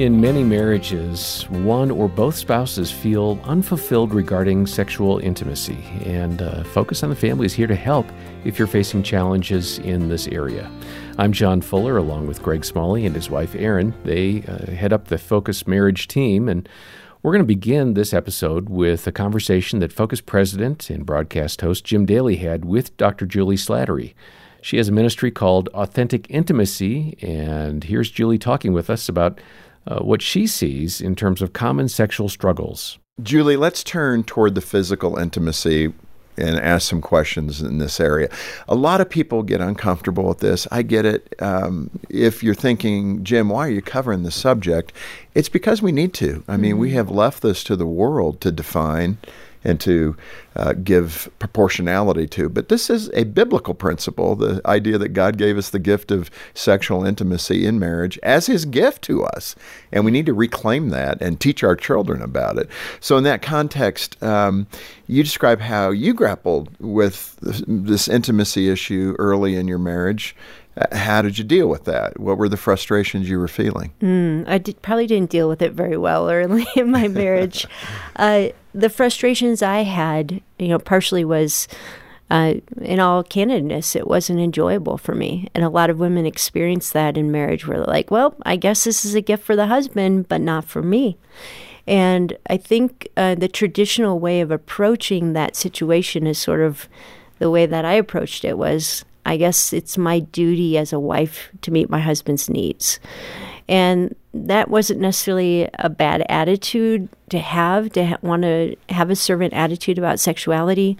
[0.00, 5.76] In many marriages, one or both spouses feel unfulfilled regarding sexual intimacy,
[6.06, 8.06] and uh, Focus on the Family is here to help
[8.42, 10.70] if you're facing challenges in this area.
[11.18, 13.92] I'm John Fuller, along with Greg Smalley and his wife Erin.
[14.04, 16.66] They uh, head up the Focus Marriage team, and
[17.22, 21.84] we're going to begin this episode with a conversation that Focus president and broadcast host
[21.84, 23.26] Jim Daly had with Dr.
[23.26, 24.14] Juli Slattery.
[24.62, 29.40] She has a ministry called Authentic Intimacy, and here's Juli talking with us about
[29.90, 32.98] uh, what she sees in terms of common sexual struggles.
[33.22, 35.92] Juli, let's turn toward the physical intimacy
[36.36, 38.30] and ask some questions in this area.
[38.68, 40.66] A lot of people get uncomfortable with this.
[40.70, 41.34] I get it.
[41.40, 44.92] Um, if you're thinking, Jim, why are you covering the subject?
[45.34, 46.42] It's because we need to.
[46.48, 46.80] I mean, mm-hmm.
[46.80, 49.18] we have left this to the world to define
[49.64, 50.16] and to
[50.56, 52.48] uh, give proportionality to.
[52.48, 56.30] But this is a biblical principle the idea that God gave us the gift of
[56.54, 59.54] sexual intimacy in marriage as His gift to us.
[59.92, 62.68] And we need to reclaim that and teach our children about it.
[63.00, 64.66] So, in that context, um,
[65.06, 70.36] you describe how you grappled with this intimacy issue early in your marriage.
[70.92, 72.18] How did you deal with that?
[72.18, 73.92] What were the frustrations you were feeling?
[74.00, 77.66] Mm, I did, probably didn't deal with it very well early in my marriage.
[78.16, 81.66] uh, the frustrations I had, you know, partially was,
[82.30, 85.48] uh, in all candidness, it wasn't enjoyable for me.
[85.54, 88.84] And a lot of women experience that in marriage where they're like, well, I guess
[88.84, 91.18] this is a gift for the husband, but not for me.
[91.86, 96.88] And I think uh, the traditional way of approaching that situation is sort of
[97.40, 101.50] the way that I approached it was I guess it's my duty as a wife
[101.62, 103.00] to meet my husband's needs.
[103.68, 109.16] And that wasn't necessarily a bad attitude to have, to ha- want to have a
[109.16, 110.98] servant attitude about sexuality.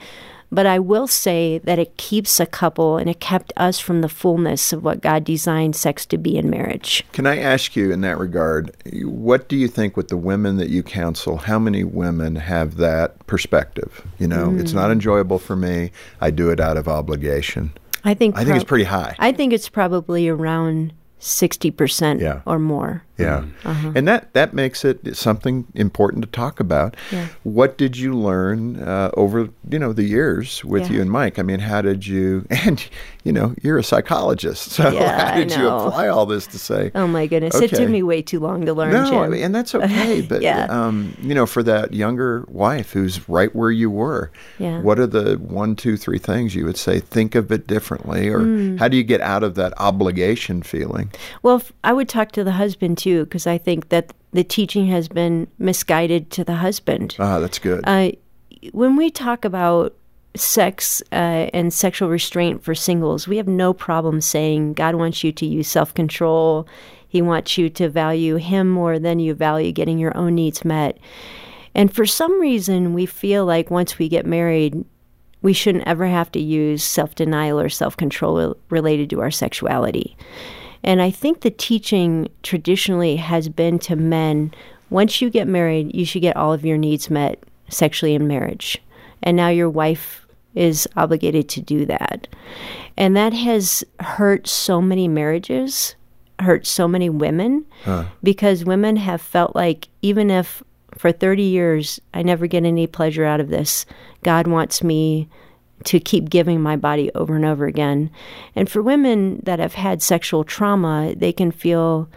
[0.52, 4.08] But I will say that it keeps a couple and it kept us from the
[4.08, 7.04] fullness of what God designed sex to be in marriage.
[7.12, 10.68] Can I ask you in that regard, what do you think with the women that
[10.68, 14.04] you counsel, how many women have that perspective?
[14.18, 14.60] You know, mm.
[14.60, 17.72] it's not enjoyable for me, I do it out of obligation.
[18.04, 19.14] I think I think it's pretty high.
[19.18, 22.40] I think it's probably around 60% yeah.
[22.46, 23.04] or more.
[23.20, 23.44] Yeah.
[23.64, 23.92] Uh-huh.
[23.94, 26.96] And that, that makes it something important to talk about.
[27.10, 27.28] Yeah.
[27.42, 30.92] What did you learn uh, over, you know, the years with yeah.
[30.92, 31.38] you and Mike?
[31.38, 32.84] I mean, how did you, and,
[33.24, 34.72] you know, you're a psychologist.
[34.72, 36.90] So yeah, how did you apply all this to say?
[36.94, 37.54] Oh, my goodness.
[37.54, 37.66] Okay.
[37.66, 39.18] It took me way too long to learn, no, Jim.
[39.18, 40.20] I mean, and that's okay.
[40.30, 40.66] But, yeah.
[40.66, 44.80] um, you know, for that younger wife who's right where you were, yeah.
[44.80, 48.28] what are the one, two, three things you would say, think of it differently?
[48.28, 48.78] Or mm.
[48.78, 51.10] how do you get out of that obligation feeling?
[51.42, 55.08] Well, I would talk to the husband, too, because I think that the teaching has
[55.08, 57.16] been misguided to the husband.
[57.18, 57.82] Ah, that's good.
[57.84, 58.12] Uh,
[58.72, 59.96] when we talk about
[60.36, 65.32] sex uh, and sexual restraint for singles, we have no problem saying God wants you
[65.32, 66.66] to use self control.
[67.08, 70.98] He wants you to value Him more than you value getting your own needs met.
[71.74, 74.84] And for some reason, we feel like once we get married,
[75.42, 80.16] we shouldn't ever have to use self denial or self control related to our sexuality.
[80.82, 84.52] And I think the teaching traditionally has been to men
[84.90, 88.82] once you get married, you should get all of your needs met sexually in marriage.
[89.22, 92.26] And now your wife is obligated to do that.
[92.96, 95.94] And that has hurt so many marriages,
[96.40, 98.06] hurt so many women, huh.
[98.22, 100.62] because women have felt like even if
[100.96, 103.86] for 30 years I never get any pleasure out of this,
[104.24, 105.28] God wants me
[105.84, 108.10] to keep giving my body over and over again.
[108.54, 112.08] And for women that have had sexual trauma, they can feel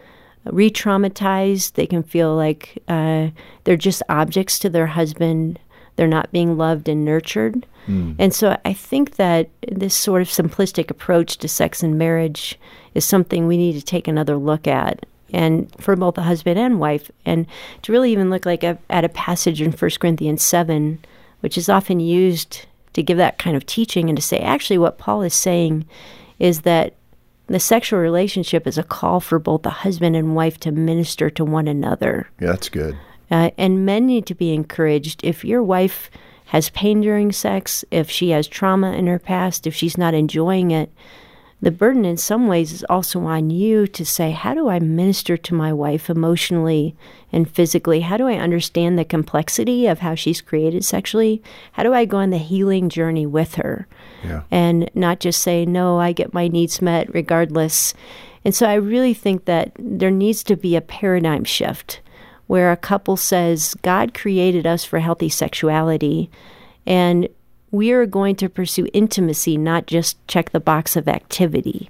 [0.45, 1.73] re traumatized.
[1.73, 3.29] They can feel like uh,
[3.63, 5.59] they're just objects to their husband.
[5.95, 7.65] They're not being loved and nurtured.
[7.87, 8.15] Mm.
[8.17, 12.59] And so I think that this sort of simplistic approach to sex and marriage
[12.93, 15.05] is something we need to take another look at.
[15.31, 17.47] And for both the husband and wife, and
[17.81, 20.99] to really even look like a, at a passage in 1 Corinthians 7,
[21.39, 24.97] which is often used to give that kind of teaching and to say, actually, what
[24.97, 25.85] Paul is saying
[26.39, 26.95] is that
[27.47, 31.43] the sexual relationship is a call for both the husband and wife to minister to
[31.43, 32.29] one another.
[32.39, 32.97] Yeah, that's good.
[33.29, 35.23] Uh, and men need to be encouraged.
[35.23, 36.09] If your wife
[36.45, 40.71] has pain during sex, if she has trauma in her past, if she's not enjoying
[40.71, 40.91] it,
[41.63, 45.37] the burden in some ways is also on you to say, how do I minister
[45.37, 46.93] to my wife emotionally
[47.31, 48.01] and physically?
[48.01, 51.41] How do I understand the complexity of how she's created sexually?
[51.71, 53.87] How do I go on the healing journey with her?
[54.25, 54.41] Yeah.
[54.51, 57.93] And not just say, no, I get my needs met regardless.
[58.43, 62.01] And so I really think that there needs to be a paradigm shift
[62.47, 66.29] where a couple says, God created us for healthy sexuality.
[66.85, 67.29] And
[67.73, 71.89] we are going to pursue intimacy, not just check the box of activity.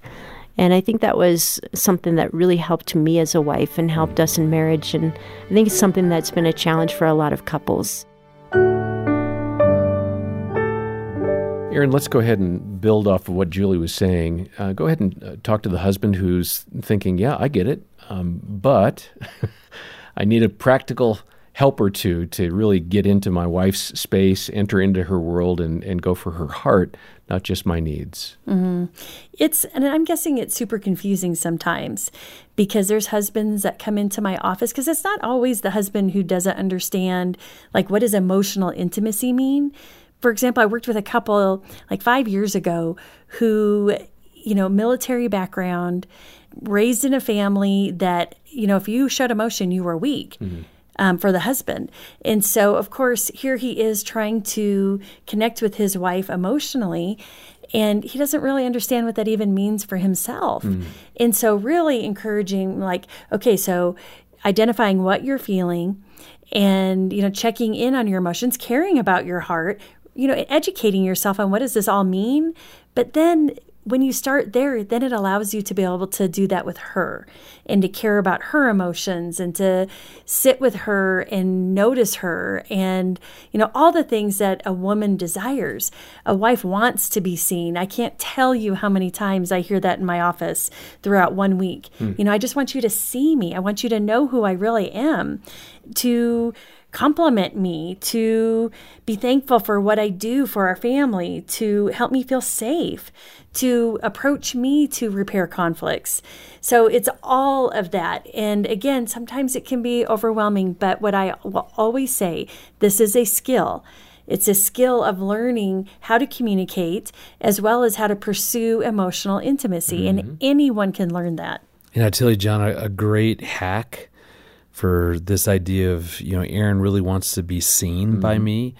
[0.57, 4.17] And I think that was something that really helped me as a wife and helped
[4.21, 4.93] us in marriage.
[4.93, 8.05] And I think it's something that's been a challenge for a lot of couples.
[11.73, 14.49] Erin, let's go ahead and build off of what Juli was saying.
[14.57, 17.85] Uh, go ahead and uh, talk to the husband who's thinking, yeah, I get it,
[18.07, 19.09] um, but
[20.15, 21.19] I need a practical
[21.53, 25.83] help or two to really get into my wife's space, enter into her world, and,
[25.83, 26.97] and go for her heart,
[27.29, 28.37] not just my needs.
[28.47, 28.85] Mm-hmm.
[29.33, 32.09] It's, and I'm guessing it's super confusing sometimes
[32.55, 36.23] because there's husbands that come into my office because it's not always the husband who
[36.23, 37.37] doesn't understand,
[37.71, 39.71] like, what does emotional intimacy mean?
[40.21, 42.97] For example, I worked with a couple like five years ago
[43.27, 43.95] who,
[44.33, 46.07] you know, military background,
[46.61, 50.37] raised in a family that, you know, if you showed emotion, you were weak.
[50.41, 50.63] Mm-hmm
[50.99, 51.91] um, for the husband.
[52.23, 57.17] And so, of course, here he is trying to connect with his wife emotionally.
[57.73, 60.63] And he doesn't really understand what that even means for himself.
[60.63, 60.85] Mm.
[61.19, 63.95] And so, really encouraging, like, okay, so
[64.45, 66.03] identifying what you're feeling
[66.51, 69.81] and, you know, checking in on your emotions, caring about your heart,
[70.13, 72.53] you know, educating yourself on what does this all mean.
[72.93, 73.51] But then
[73.85, 76.77] when you start there, then it allows you to be able to do that with
[76.77, 77.27] her
[77.65, 79.87] and to care about her emotions and to
[80.25, 83.19] sit with her and notice her and,
[83.51, 85.91] you know, all the things that a woman desires.
[86.25, 87.75] A wife wants to be seen.
[87.75, 90.69] I can't tell you how many times I hear that in my office
[91.01, 91.89] throughout one week.
[91.99, 92.17] Mm.
[92.17, 93.53] You know, I just want you to see me.
[93.53, 95.41] I want you to know who I really am.
[95.95, 96.53] To
[96.93, 98.71] compliment me, to
[99.05, 103.11] be thankful for what I do for our family, to help me feel safe,
[103.55, 106.21] to approach me to repair conflicts.
[106.61, 108.27] So it's all of that.
[108.33, 112.47] And again, sometimes it can be overwhelming, but what I will always say
[112.79, 113.83] this is a skill.
[114.25, 117.11] It's a skill of learning how to communicate
[117.41, 120.03] as well as how to pursue emotional intimacy.
[120.03, 120.19] Mm-hmm.
[120.19, 121.61] And anyone can learn that.
[121.93, 124.09] And I tell you, John, a, a great hack
[124.73, 128.19] for this idea of, you know, Erin really wants to be seen mm-hmm.
[128.19, 128.75] by me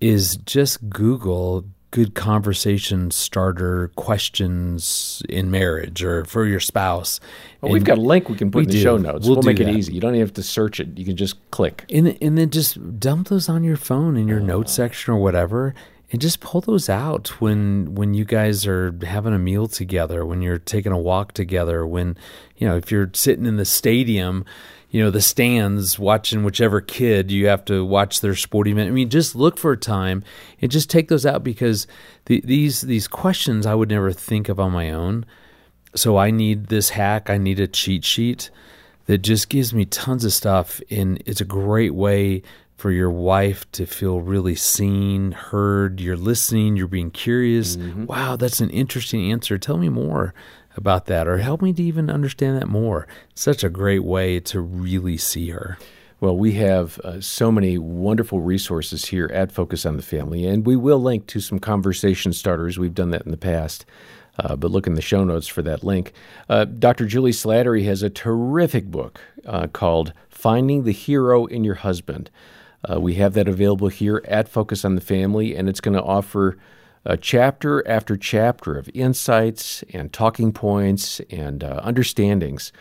[0.00, 7.20] is just Google good conversation starter questions in marriage or for your spouse.
[7.60, 8.82] Well, we've got a link we can put we in the do.
[8.82, 9.26] show notes.
[9.26, 9.68] We'll, we'll make that.
[9.68, 9.92] it easy.
[9.94, 10.98] You don't even have to search it.
[10.98, 11.84] You can just click.
[11.90, 14.44] And, and then just dump those on your phone in your oh.
[14.44, 15.74] notes section or whatever
[16.12, 20.42] and just pull those out when when you guys are having a meal together, when
[20.42, 22.16] you're taking a walk together, when
[22.56, 24.44] you know, if you're sitting in the stadium
[24.92, 28.88] you know the stands watching whichever kid you have to watch their sporting event.
[28.88, 30.22] I mean, just look for a time
[30.60, 31.86] and just take those out because
[32.26, 35.24] the, these these questions I would never think of on my own.
[35.94, 37.30] So I need this hack.
[37.30, 38.50] I need a cheat sheet
[39.06, 42.42] that just gives me tons of stuff, and it's a great way
[42.82, 46.00] for your wife to feel really seen, heard.
[46.00, 46.76] You're listening.
[46.76, 47.76] You're being curious.
[47.76, 48.06] Mm-hmm.
[48.06, 49.56] Wow, that's an interesting answer.
[49.56, 50.34] Tell me more
[50.76, 53.06] about that or help me to even understand that more.
[53.36, 55.78] such a great way to really see her.
[56.18, 60.66] Well, we have uh, so many wonderful resources here at Focus on the Family, and
[60.66, 62.80] we will link to some conversation starters.
[62.80, 63.86] We've done that in the past,
[64.40, 66.12] uh, but look in the show notes for that link.
[66.48, 67.06] Uh, Dr.
[67.06, 72.28] Juli Slattery has a terrific book uh, called Finding the Hero in Your Husband.
[72.88, 76.02] Uh, we have that available here at Focus on the Family, and it's going to
[76.02, 76.56] offer
[77.04, 82.72] a chapter after chapter of insights and talking points and uh, understandings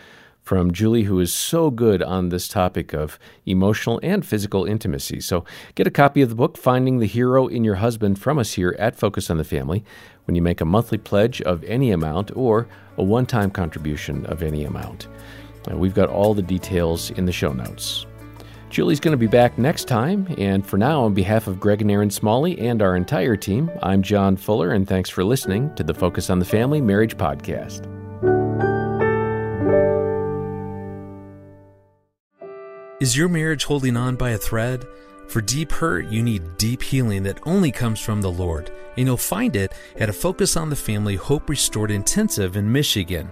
[0.41, 5.21] from Juli, who is so good on this topic of emotional and physical intimacy.
[5.21, 8.53] So get a copy of the book, Finding the Hero in Your Husband, from us
[8.53, 9.83] here at Focus on the Family
[10.25, 12.67] when you make a monthly pledge of any amount or
[12.97, 15.07] a one time contribution of any amount.
[15.69, 18.05] Uh, we've got all the details in the show notes.
[18.71, 20.33] Juli's going to be back next time.
[20.37, 24.01] And for now, on behalf of Greg and Erin Smalley and our entire team, I'm
[24.01, 27.85] John Fuller, and thanks for listening to the Focus on the Family Marriage Podcast.
[33.01, 34.85] Is your marriage holding on by a thread?
[35.27, 38.71] For deep hurt, you need deep healing that only comes from the Lord.
[38.95, 43.31] And you'll find it at a Focus on the Family Hope Restored Intensive in Michigan.